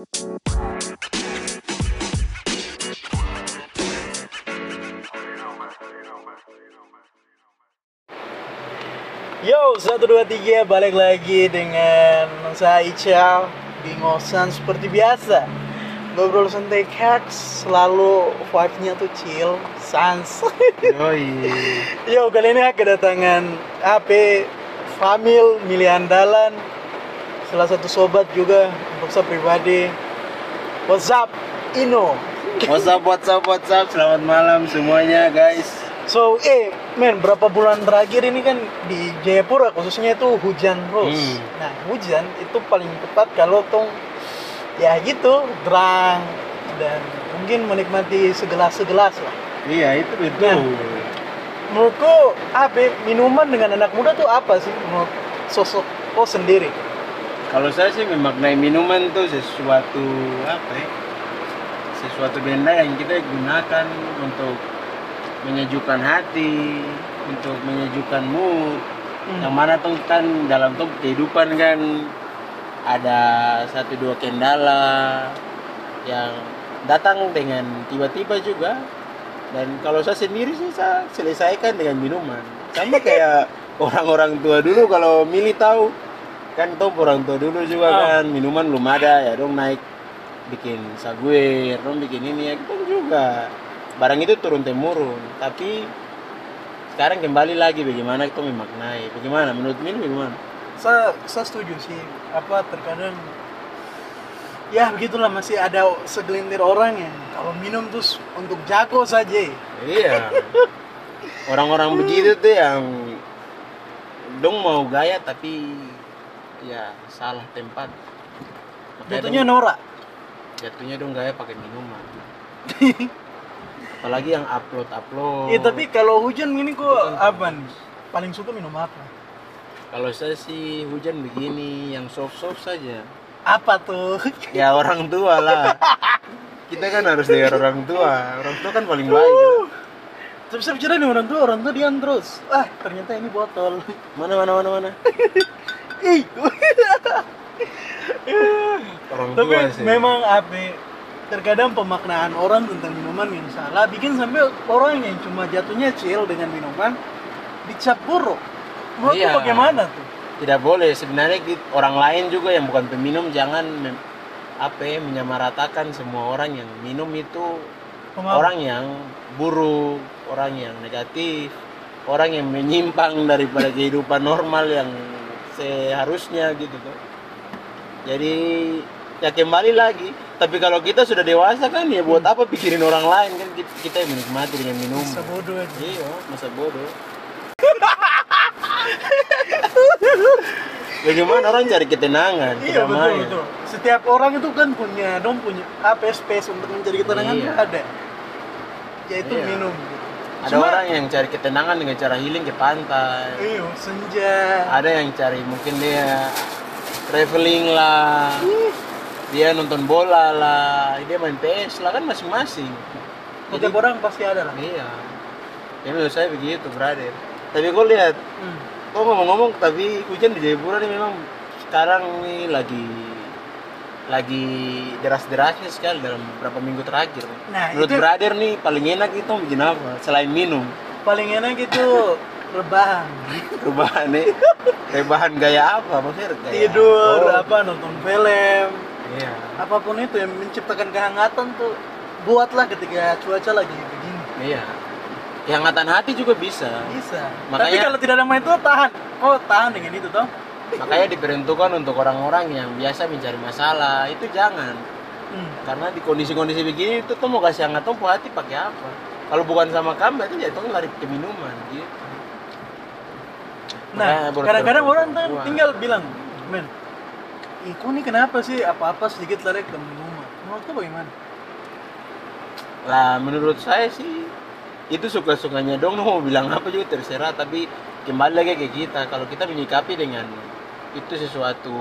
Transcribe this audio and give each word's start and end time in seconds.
Yo, 0.00 0.06
satu 9.76 10.08
dua 10.08 10.24
tiga 10.24 10.64
balik 10.64 10.96
lagi 10.96 11.52
dengan 11.52 12.32
saya 12.56 12.80
Ical 12.88 13.52
di 13.84 13.92
ngosan 14.00 14.48
seperti 14.48 14.88
biasa. 14.88 15.44
Ngobrol 16.16 16.48
santai 16.48 16.88
Cax, 16.96 17.60
selalu 17.68 18.32
vibe-nya 18.48 18.96
tuh 18.96 19.12
chill, 19.20 19.60
sans. 19.84 20.48
Yoi. 20.80 21.28
Yo, 22.16 22.32
kali 22.32 22.56
ini 22.56 22.64
kedatangan 22.72 23.44
AP 23.84 24.08
Famil 24.96 25.60
milih 25.68 25.92
andalan. 25.92 26.79
Salah 27.50 27.66
satu 27.66 27.90
sobat 27.90 28.30
juga 28.30 28.70
untuk 28.70 29.10
saya 29.10 29.26
pribadi. 29.26 29.90
What's 30.86 31.10
up, 31.10 31.26
Ino? 31.74 32.14
What's 32.70 32.86
up, 32.86 33.02
what's 33.02 33.26
up, 33.26 33.42
what's 33.42 33.66
up? 33.74 33.90
Selamat 33.90 34.22
malam 34.22 34.70
semuanya, 34.70 35.26
guys. 35.34 35.66
So, 36.06 36.38
eh, 36.46 36.70
men, 36.94 37.18
berapa 37.18 37.50
bulan 37.50 37.82
terakhir 37.82 38.22
ini 38.22 38.46
kan 38.46 38.54
di 38.86 39.10
Jayapura 39.26 39.74
khususnya 39.74 40.14
itu 40.14 40.38
hujan 40.38 40.78
terus. 40.94 41.18
Hmm. 41.18 41.38
Nah, 41.58 41.72
hujan 41.90 42.22
itu 42.38 42.54
paling 42.70 42.86
tepat 43.02 43.26
kalau 43.34 43.66
tong 43.66 43.90
ya 44.78 45.02
gitu, 45.02 45.42
terang 45.66 46.22
dan 46.78 47.02
mungkin 47.34 47.66
menikmati 47.66 48.30
segelas-segelas 48.30 49.18
lah. 49.18 49.34
Iya, 49.66 50.06
itu 50.06 50.14
betul. 50.22 50.70
Menurutku, 51.74 52.14
apa 52.54 52.94
minuman 53.02 53.50
dengan 53.50 53.74
anak 53.74 53.90
muda 53.98 54.14
tuh 54.14 54.30
apa 54.30 54.62
sih 54.62 54.70
menurut 54.86 55.10
sosok 55.50 55.82
kau 56.14 56.22
sendiri? 56.22 56.70
Kalau 57.50 57.66
saya 57.74 57.90
sih 57.90 58.06
memaknai 58.06 58.54
minuman 58.54 59.10
tuh 59.10 59.26
sesuatu 59.26 60.06
apa 60.46 60.70
ya? 60.70 60.86
Sesuatu 61.98 62.38
benda 62.46 62.70
yang 62.70 62.94
kita 62.94 63.18
gunakan 63.18 63.86
untuk 64.22 64.54
menyejukkan 65.50 65.98
hati, 65.98 66.78
untuk 67.26 67.58
menyejukkan 67.66 68.22
mood. 68.30 68.78
Hmm. 69.26 69.40
Yang 69.42 69.54
mana 69.58 69.74
tuh 69.82 69.98
kan 70.06 70.22
dalam 70.46 70.78
tuh 70.78 70.86
kehidupan 71.02 71.58
kan 71.58 72.06
ada 72.86 73.18
satu 73.66 73.98
dua 73.98 74.14
kendala 74.22 75.26
yang 76.06 76.30
datang 76.86 77.34
dengan 77.34 77.66
tiba-tiba 77.90 78.40
juga 78.40 78.78
dan 79.52 79.66
kalau 79.84 80.00
saya 80.00 80.16
sendiri 80.16 80.54
sih 80.56 80.72
saya 80.72 81.04
selesaikan 81.12 81.76
dengan 81.76 82.00
minuman 82.00 82.40
sama 82.72 82.96
kayak 83.04 83.52
orang-orang 83.76 84.40
tua 84.40 84.64
dulu 84.64 84.88
kalau 84.88 85.28
milih 85.28 85.52
tahu 85.60 85.92
kan 86.60 86.76
tuh 86.76 86.92
orang 86.92 87.24
tua 87.24 87.40
dulu 87.40 87.64
juga 87.64 87.88
Ah. 87.88 87.96
kan 88.20 88.24
minuman 88.28 88.68
belum 88.68 88.84
ada 88.84 89.24
ya 89.24 89.32
dong 89.32 89.56
naik 89.56 89.80
bikin 90.52 90.76
saguer 91.00 91.80
dong 91.80 92.04
bikin 92.04 92.20
ini 92.20 92.52
ya 92.52 92.54
kita 92.60 92.74
juga 92.84 93.48
barang 93.96 94.20
itu 94.20 94.36
turun 94.36 94.60
temurun 94.60 95.16
tapi 95.40 95.88
sekarang 96.92 97.24
kembali 97.24 97.56
lagi 97.56 97.80
bagaimana 97.80 98.28
kita 98.28 98.44
memaknai 98.44 99.08
bagaimana 99.16 99.56
menurut 99.56 99.80
Min 99.80 99.96
bagaimana 99.96 100.36
Saya, 100.80 101.12
saya 101.28 101.44
setuju 101.44 101.76
sih. 101.76 102.00
Apa 102.32 102.64
terkadang 102.64 103.12
ya 104.72 104.88
begitulah 104.88 105.28
masih 105.28 105.60
ada 105.60 105.84
segelintir 106.08 106.56
orang 106.56 106.96
yang 106.96 107.16
kalau 107.36 107.52
minum 107.60 107.84
terus 107.92 108.16
untuk 108.32 108.56
jago 108.64 109.04
saja. 109.04 109.44
Iya. 109.84 110.32
Orang-orang 111.52 112.00
begitu 112.00 112.32
tuh 112.32 112.52
yang 112.56 112.80
dong 114.40 114.56
mau 114.64 114.80
gaya 114.88 115.20
tapi 115.20 115.68
ya 116.62 116.82
salah 117.08 117.44
tempat. 117.50 117.88
Makanya 118.98 119.10
Jatuhnya 119.16 119.42
dong- 119.42 119.50
norak. 119.54 119.78
jatuhnya 120.56 120.96
dong 120.96 121.12
gaya 121.12 121.32
pakai 121.32 121.54
minuman. 121.54 122.02
Apalagi 124.00 124.30
yang 124.30 124.44
upload 124.44 124.88
upload. 124.88 125.48
Iya 125.48 125.58
tapi 125.60 125.88
kalau 125.88 126.20
hujan 126.20 126.52
ini 126.52 126.72
kok 126.72 126.88
apa 127.14 127.48
nih? 127.50 127.68
Paling 128.10 128.32
suka 128.32 128.50
minum 128.50 128.72
apa? 128.72 129.00
Kalau 129.90 130.08
saya 130.10 130.32
sih 130.34 130.86
hujan 130.86 131.20
begini 131.22 131.92
yang 131.92 132.06
soft 132.06 132.36
soft 132.36 132.60
saja. 132.60 133.02
Apa 133.40 133.76
tuh? 133.78 134.20
Ya 134.56 134.72
orang 134.72 135.08
tua 135.08 135.38
lah. 135.38 135.76
Kita 136.66 136.86
kan 136.86 137.02
harus 137.04 137.26
dengar 137.26 137.52
orang 137.52 137.82
tua. 137.84 138.38
Orang 138.38 138.56
tua 138.60 138.70
kan 138.70 138.84
paling 138.84 139.06
baik. 139.06 139.32
kan? 139.32 139.56
Tapi 140.50 140.60
saya 140.60 140.74
bicara 140.74 140.94
nih 140.94 141.06
orang 141.06 141.26
tua, 141.26 141.38
orang 141.40 141.60
tua 141.60 141.72
diam 141.72 141.94
terus. 141.98 142.42
Ah, 142.46 142.66
ternyata 142.80 143.14
ini 143.14 143.28
botol. 143.28 143.82
Mana 144.14 144.34
mana 144.34 144.52
mana 144.54 144.68
mana. 144.70 144.90
Ih. 146.02 146.22
Orang 149.10 149.28
Tapi 149.34 149.46
tua 149.50 149.68
sih. 149.70 149.82
memang 149.82 150.22
apa? 150.22 150.76
Terkadang 151.30 151.70
pemaknaan 151.72 152.34
orang 152.34 152.66
tentang 152.66 152.90
minuman 152.90 153.30
yang 153.30 153.46
salah 153.50 153.86
bikin 153.86 154.18
sampai 154.18 154.50
orang 154.66 154.98
yang 154.98 155.14
cuma 155.22 155.46
jatuhnya 155.46 155.94
chill 155.94 156.26
dengan 156.26 156.50
minuman 156.50 156.98
dicap 157.66 157.98
buruk. 158.02 158.38
Menurut 158.98 159.14
Iya. 159.14 159.30
bagaimana 159.34 159.82
tuh? 159.86 160.04
tidak 160.40 160.64
boleh 160.64 160.96
sebenarnya 160.96 161.36
orang 161.70 161.94
lain 161.94 162.24
juga 162.32 162.48
yang 162.48 162.64
bukan 162.64 162.88
peminum 162.88 163.28
jangan 163.28 163.92
apa 164.56 164.80
ya, 164.80 164.96
menyamaratakan 164.96 165.92
semua 165.92 166.32
orang 166.32 166.56
yang 166.56 166.68
minum 166.80 167.12
itu 167.12 167.60
Pemabuk. 168.16 168.40
orang 168.40 168.56
yang 168.56 168.84
buruk 169.36 170.00
orang 170.32 170.56
yang 170.56 170.72
negatif 170.80 171.52
orang 172.08 172.32
yang 172.32 172.48
menyimpang 172.48 173.28
daripada 173.28 173.68
kehidupan 173.76 174.24
normal 174.24 174.64
yang 174.64 174.88
seharusnya 175.52 176.54
gitu 176.54 176.74
tuh 176.74 176.96
jadi 178.02 178.34
ya 179.18 179.30
kembali 179.30 179.72
lagi 179.72 180.10
tapi 180.36 180.56
kalau 180.56 180.80
kita 180.80 181.02
sudah 181.02 181.20
dewasa 181.20 181.66
kan 181.66 181.84
ya 181.86 182.00
buat 182.00 182.22
apa 182.22 182.44
pikirin 182.44 182.80
orang 182.80 183.02
lain 183.02 183.30
kan 183.36 183.48
Ki- 183.54 183.74
kita 183.82 184.00
yang 184.00 184.08
menikmati 184.10 184.54
dengan 184.56 184.74
minum 184.78 184.98
Masa 184.98 185.20
bodoh 185.22 185.54
aja. 185.54 185.78
iya 185.78 186.06
masa 186.26 186.46
bodoh 186.50 186.88
Bagaimana 191.00 191.48
orang 191.48 191.64
cari 191.64 191.86
ketenangan, 191.86 192.54
Iya 192.60 192.84
betul 192.84 193.24
betul. 193.24 193.42
Setiap 193.64 194.00
orang 194.04 194.36
itu 194.36 194.48
kan 194.52 194.68
punya 194.70 195.16
dong 195.18 195.40
punya 195.40 195.64
apa 195.80 196.12
space 196.12 196.48
untuk 196.48 196.68
mencari 196.68 197.00
ketenangan 197.00 197.34
Iya. 197.34 197.50
ada. 197.56 197.80
Yaitu 199.08 199.32
Iya. 199.32 199.44
minum. 199.48 199.72
Ada 200.40 200.50
Cuma- 200.50 200.68
orang 200.68 200.86
yang 200.88 201.04
cari 201.06 201.28
ketenangan 201.28 201.76
dengan 201.76 201.96
cara 201.96 202.16
healing 202.16 202.42
ke 202.42 202.54
pantai. 202.54 203.36
Iya, 203.36 203.64
senja. 203.76 204.64
Ada 204.72 204.88
yang 204.96 205.12
cari 205.12 205.40
mungkin 205.44 205.76
dia 205.76 206.32
traveling 207.06 207.68
lah. 207.70 208.32
Dia 209.30 209.52
nonton 209.52 209.84
bola 209.84 210.32
lah, 210.32 210.98
dia 211.04 211.14
main 211.14 211.36
PS 211.36 211.78
lah 211.80 211.92
kan 211.92 212.02
masing-masing. 212.02 212.72
Setiap 213.50 213.74
orang 213.74 214.00
pasti 214.00 214.24
ada 214.24 214.42
lah. 214.42 214.54
Iya. 214.56 214.88
Ya 215.80 215.90
menurut 215.92 216.10
saya 216.10 216.26
begitu, 216.28 216.66
brother. 216.72 217.12
Tapi 217.52 217.66
kau 217.68 217.84
lihat, 217.84 218.14
Hmm. 218.14 218.58
kau 218.90 219.02
ngomong-ngomong 219.02 219.54
tapi 219.56 220.02
hujan 220.06 220.32
di 220.32 220.40
Jayapura 220.40 220.78
nih 220.78 220.88
memang 220.88 221.14
sekarang 221.62 222.02
nih 222.24 222.48
lagi 222.48 222.84
lagi 224.10 224.44
deras-derasnya 225.00 225.70
sekali 225.70 226.02
dalam 226.02 226.18
beberapa 226.36 226.58
minggu 226.58 226.82
terakhir. 226.82 227.24
Nah, 227.48 227.70
Menurut 227.72 227.88
itu- 227.88 227.96
brother 227.96 228.32
nih 228.34 228.52
paling 228.58 228.84
enak 228.90 229.10
itu 229.14 229.32
bikin 229.46 229.60
apa? 229.60 230.02
Selain 230.02 230.26
minum. 230.26 230.66
Paling 231.00 231.30
enak 231.32 231.54
itu 231.56 231.86
rebahan. 232.50 233.06
Rebahan 233.64 234.06
nih. 234.10 234.26
Rebahan 234.90 235.32
gaya 235.38 235.78
apa? 235.78 236.02
Maksudnya 236.02 236.34
gaya 236.34 236.52
Tidur, 236.66 237.20
oh, 237.22 237.30
apa 237.32 237.56
nonton 237.62 237.92
film, 238.02 238.68
Iya. 239.10 239.32
apa 239.56 239.76
pun 239.78 239.94
itu 239.96 240.16
yang 240.16 240.32
menciptakan 240.32 240.90
kehangatan 240.90 241.46
tuh 241.54 241.72
buatlah 242.22 242.66
ketika 242.66 243.14
cuaca 243.20 243.52
lagi 243.54 243.70
begini. 243.70 244.22
Iya. 244.50 244.62
Kehangatan 245.40 245.86
hati 245.88 246.12
juga 246.12 246.34
bisa. 246.34 246.68
Bisa. 246.90 247.22
Tapi 247.22 247.50
Makanya- 247.54 247.82
kalau 247.86 247.98
tidak 247.98 248.14
ada 248.16 248.24
main 248.24 248.38
itu 248.38 248.50
tahan. 248.60 248.90
Oh, 249.20 249.36
tahan 249.46 249.70
dengan 249.70 249.92
itu 249.94 250.08
toh. 250.10 250.26
Makanya 250.78 251.06
diperuntukkan 251.10 251.70
untuk 251.82 251.98
orang-orang 251.98 252.54
yang 252.54 252.68
biasa 252.78 253.10
mencari 253.10 253.38
masalah. 253.42 254.06
Itu 254.06 254.30
jangan. 254.30 254.76
Hmm. 255.30 255.50
Karena 255.66 255.86
di 255.94 256.00
kondisi-kondisi 256.02 256.62
begini 256.62 257.06
itu 257.06 257.14
tuh 257.14 257.28
mau 257.30 257.42
kasih 257.42 257.70
hangat 257.70 257.86
tuh 257.86 257.94
hati 258.02 258.30
pakai 258.30 258.70
apa? 258.70 258.88
Kalau 259.30 259.46
bukan 259.46 259.70
sama 259.70 259.94
kamu 259.94 260.26
itu 260.26 260.42
itu 260.42 260.60
lari 260.74 260.90
ke 260.90 261.06
minuman 261.06 261.54
gitu. 261.70 261.98
Nah, 263.94 264.30
kadang-kadang 264.30 264.86
orang 264.86 265.10
kan 265.14 265.30
tinggal 265.42 265.74
bilang, 265.78 266.02
men, 266.50 266.62
ih 267.66 267.74
kok 267.74 267.90
ini 267.90 268.02
kenapa 268.06 268.38
sih 268.42 268.62
apa-apa 268.62 269.06
sedikit 269.10 269.42
lari 269.46 269.62
ke 269.62 269.74
minuman? 269.74 270.26
Menurutku 270.46 270.70
bagaimana? 270.74 271.10
Lah 272.90 273.18
menurut 273.22 273.58
saya 273.62 273.86
sih 273.90 274.26
itu 274.90 275.06
suka-sukanya 275.06 275.78
dong 275.78 275.98
mau 276.02 276.18
bilang 276.18 276.50
apa 276.50 276.66
juga 276.68 276.98
terserah 276.98 277.30
tapi 277.30 277.70
kembali 278.04 278.34
lagi 278.34 278.54
ke 278.58 278.68
kita 278.74 279.06
kalau 279.06 279.24
kita 279.30 279.46
menyikapi 279.46 279.94
dengan 279.94 280.26
itu 280.96 281.14
sesuatu 281.14 281.76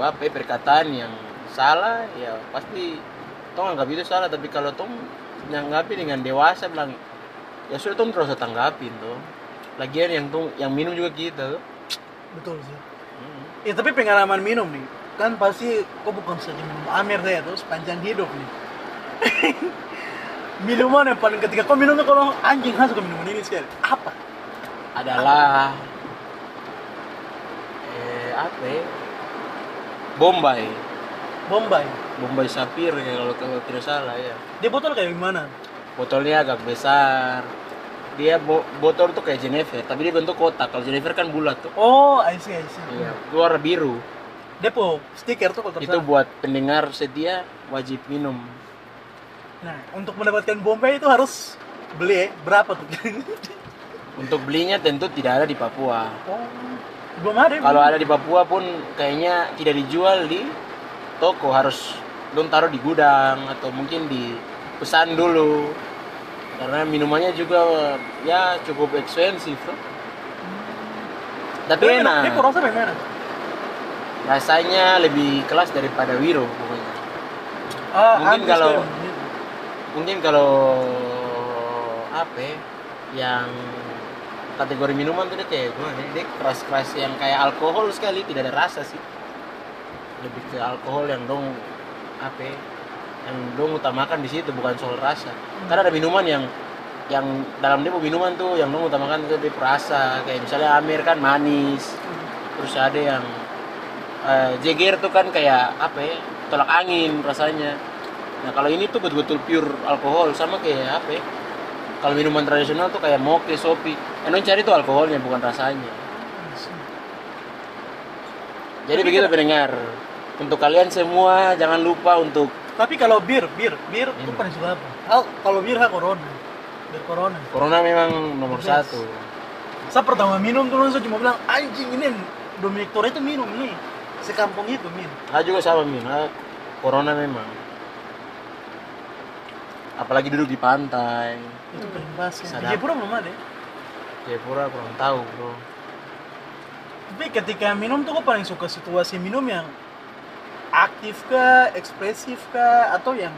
apa 0.00 0.20
ya, 0.26 0.30
perkataan 0.32 0.86
yang 0.92 1.12
salah 1.52 2.08
ya 2.16 2.36
pasti 2.52 3.00
tong 3.52 3.76
anggap 3.76 3.88
itu 3.88 4.02
salah. 4.04 4.28
Tapi 4.28 4.48
kalau 4.48 4.72
tong 4.72 4.92
nyanggapi 5.52 5.94
dengan 5.96 6.20
dewasa 6.20 6.66
bilang 6.66 6.96
ya 7.70 7.76
sudah 7.76 7.96
tong 7.98 8.10
terus 8.14 8.32
tanggapin 8.38 8.92
tuh 9.02 9.18
lagian 9.76 10.08
yang 10.08 10.26
tong 10.32 10.50
yang 10.56 10.72
minum 10.72 10.96
juga 10.96 11.12
kita 11.12 11.58
tuh 11.58 11.62
Betul 12.36 12.56
sih. 12.64 12.76
Hmm. 12.76 13.42
Ya 13.64 13.72
tapi 13.72 13.96
pengalaman 13.96 14.44
minum 14.44 14.68
nih, 14.68 14.84
kan 15.16 15.40
pasti 15.40 15.80
kok 15.82 16.12
bukan 16.12 16.36
saja 16.36 16.60
minum 16.60 16.84
Amer 16.92 17.20
deh 17.24 17.40
terus 17.40 17.64
panjang 17.64 17.98
hidup 18.04 18.28
nih. 18.28 18.48
Minuman 20.68 21.12
yang 21.12 21.20
paling 21.20 21.40
ketika 21.40 21.68
kau 21.68 21.76
minum 21.76 21.96
tuh 21.96 22.08
kalau 22.08 22.32
anjing 22.40 22.72
harus 22.72 22.92
kau 22.96 23.04
minuman 23.04 23.28
ini 23.28 23.44
sekali? 23.44 23.68
Apa? 23.84 24.08
Adalah 24.96 25.76
apa 28.36 28.64
ya? 28.64 28.84
Bombay. 30.20 30.64
Bombay. 31.48 31.86
Bombay 32.20 32.48
Sapphire 32.48 32.96
ya 32.96 33.12
kalau 33.20 33.34
kalau 33.36 33.58
tidak 33.68 33.82
salah 33.84 34.16
ya. 34.16 34.34
Dia 34.60 34.68
botol 34.72 34.96
kayak 34.96 35.12
gimana? 35.12 35.48
Botolnya 35.96 36.44
agak 36.44 36.60
besar. 36.64 37.44
Dia 38.16 38.40
bo- 38.40 38.64
botol 38.80 39.12
tuh 39.12 39.20
kayak 39.20 39.44
Jennifer 39.44 39.84
tapi 39.84 40.08
dia 40.08 40.14
bentuk 40.16 40.36
kotak. 40.40 40.72
Kalau 40.72 40.84
Jennifer 40.84 41.12
kan 41.12 41.28
bulat 41.28 41.60
tuh. 41.60 41.72
Oh 41.76 42.24
I 42.24 42.40
see 42.40 42.56
I 42.56 42.64
see. 42.64 42.84
Iya 42.96 43.12
warna 43.32 43.60
biru. 43.60 44.00
Depo 44.56 45.04
stiker 45.12 45.52
tuh 45.52 45.68
kalau 45.68 45.76
itu 45.84 45.98
buat 46.00 46.24
pendengar 46.40 46.88
setia 46.96 47.44
wajib 47.68 48.00
minum. 48.08 48.40
Nah 49.60 49.76
untuk 49.92 50.16
mendapatkan 50.16 50.56
Bombay 50.56 50.96
itu 50.96 51.04
harus 51.08 51.60
beli 52.00 52.32
berapa 52.44 52.72
tuh? 52.72 52.88
Untuk 54.16 54.48
belinya 54.48 54.80
tentu 54.80 55.12
tidak 55.12 55.44
ada 55.44 55.44
di 55.44 55.52
Papua. 55.52 56.08
Oh 56.24 56.40
belum 57.20 57.36
ada. 57.36 57.54
Kalau 57.58 57.80
ada 57.80 57.96
di 57.96 58.04
Papua 58.04 58.44
pun 58.44 58.62
kayaknya 58.94 59.48
tidak 59.56 59.74
dijual 59.80 60.28
di 60.28 60.44
toko 61.16 61.48
harus 61.48 61.96
belum 62.36 62.52
taruh 62.52 62.68
di 62.68 62.76
gudang 62.78 63.48
atau 63.48 63.72
mungkin 63.72 64.04
di 64.06 64.36
pesan 64.76 65.16
dulu. 65.16 65.72
Karena 66.56 66.84
minumannya 66.84 67.36
juga 67.36 67.60
ya 68.24 68.56
cukup 68.64 68.96
ekspensif 68.96 69.56
tuh. 69.64 69.76
tapi 71.66 71.82
enak. 71.98 72.30
Depo 72.30 72.46
rasa 72.46 72.62
bagaimana 72.62 72.94
rasanya 74.26 75.02
lebih 75.02 75.42
kelas 75.50 75.70
daripada 75.70 76.14
Wiro 76.14 76.46
pokoknya. 76.46 76.92
Ah, 77.90 78.16
Mungkin 78.22 78.42
kalau- 78.46 78.86
mungkin 79.94 80.16
kalau 80.22 80.52
apa 82.10 82.38
ya, 82.38 82.54
yang 83.14 83.46
kategori 84.56 84.92
minuman 84.96 85.28
tuh 85.28 85.36
dia 85.36 85.48
kayak 85.48 85.76
gimana 85.76 86.00
ya, 86.00 86.08
dia 86.16 86.24
keras 86.40 86.60
keras 86.64 86.88
yang 86.96 87.12
kayak 87.20 87.38
alkohol 87.52 87.92
sekali 87.92 88.24
tidak 88.24 88.48
ada 88.48 88.52
rasa 88.66 88.80
sih. 88.82 88.98
Lebih 90.24 90.42
ke 90.50 90.58
alkohol 90.58 91.06
yang 91.12 91.22
dong 91.28 91.52
apa 92.18 92.40
ya, 92.40 92.56
yang 93.28 93.36
dong 93.60 93.76
utamakan 93.76 94.24
di 94.24 94.28
situ 94.32 94.48
bukan 94.56 94.74
soal 94.80 94.96
rasa. 94.96 95.30
Karena 95.68 95.84
ada 95.86 95.92
minuman 95.92 96.24
yang 96.24 96.44
yang 97.06 97.22
dalam 97.62 97.86
depo 97.86 98.02
minuman 98.02 98.34
tuh 98.34 98.58
yang 98.58 98.72
dong 98.72 98.90
utamakan 98.90 99.22
itu 99.30 99.38
dia 99.38 99.54
rasa 99.62 100.26
kayak 100.26 100.42
misalnya 100.42 100.74
Amir 100.74 101.06
kan 101.06 101.22
manis 101.22 101.94
terus 102.58 102.74
ada 102.74 102.98
yang 102.98 103.22
eh, 104.26 104.52
Jeger 104.64 104.98
tuh 104.98 105.12
kan 105.14 105.30
kayak 105.30 105.76
apa 105.78 105.98
ya 106.02 106.16
tolak 106.50 106.66
angin 106.66 107.22
rasanya. 107.22 107.78
Nah 108.42 108.50
kalau 108.50 108.70
ini 108.72 108.90
tuh 108.90 108.98
betul-betul 108.98 109.38
pure 109.46 109.70
alkohol 109.86 110.34
sama 110.34 110.58
kayak 110.58 110.98
apa 110.98 111.10
ya 111.14 111.22
kalau 112.00 112.14
minuman 112.16 112.44
tradisional 112.44 112.92
tuh 112.92 113.00
kayak 113.00 113.20
moke 113.20 113.52
sopi 113.56 113.96
yang 114.24 114.34
cari 114.44 114.60
tuh 114.60 114.74
alkoholnya 114.76 115.20
bukan 115.22 115.40
rasanya 115.40 116.06
jadi 118.86 119.02
Tapi 119.02 119.08
begitu 119.10 119.26
pendengar 119.26 119.70
untuk 120.38 120.58
kalian 120.62 120.88
semua 120.94 121.58
jangan 121.58 121.82
lupa 121.82 122.22
untuk 122.22 122.48
Tapi 122.76 122.94
kalau 123.00 123.24
bir, 123.24 123.48
bir, 123.56 123.72
bir 123.88 124.12
itu 124.20 124.30
paling 124.36 124.52
suka 124.52 124.76
apa? 124.76 124.88
Oh, 125.08 125.24
kalau 125.40 125.64
bir 125.64 125.80
ha 125.80 125.88
corona. 125.88 126.28
Bir 126.92 127.00
corona. 127.08 127.40
corona 127.48 127.80
memang 127.80 128.36
nomor 128.36 128.60
Yes. 128.60 128.68
satu 128.68 129.00
Saya 129.88 130.04
pertama 130.04 130.36
minum 130.36 130.68
tuh 130.68 130.76
langsung 130.76 131.00
cuma 131.00 131.16
bilang 131.16 131.40
anjing 131.48 131.88
ini 131.96 132.12
Dominic 132.60 132.92
Torre 132.92 133.08
itu 133.08 133.16
minum 133.16 133.48
nih. 133.56 133.72
Sekampung 134.20 134.68
itu 134.68 134.84
min. 134.92 135.08
ah 135.32 135.40
juga 135.40 135.64
sama 135.64 135.88
min 135.88 136.04
ah, 136.04 136.28
corona 136.84 137.16
memang 137.16 137.48
apalagi 139.96 140.28
duduk 140.32 140.48
di 140.52 140.58
pantai 140.60 141.40
Itu 141.72 141.86
pas 142.16 142.32
ya. 142.32 142.60
Di. 142.60 142.64
Jayapura 142.72 142.92
belum 142.96 143.12
ada. 143.12 143.28
ya. 143.28 143.38
Jayapura 144.28 144.68
kurang 144.68 144.96
tahu 145.00 145.20
bro 145.36 145.52
Tapi 147.06 147.24
ketika 147.32 147.72
minum 147.72 148.04
tuh 148.04 148.18
gue 148.18 148.24
paling 148.26 148.44
suka 148.44 148.68
situasi 148.68 149.16
minum 149.16 149.44
yang 149.46 149.64
aktif 150.74 151.24
kah, 151.30 151.72
ekspresif 151.72 152.36
kah, 152.52 152.92
atau 152.92 153.16
yang 153.16 153.32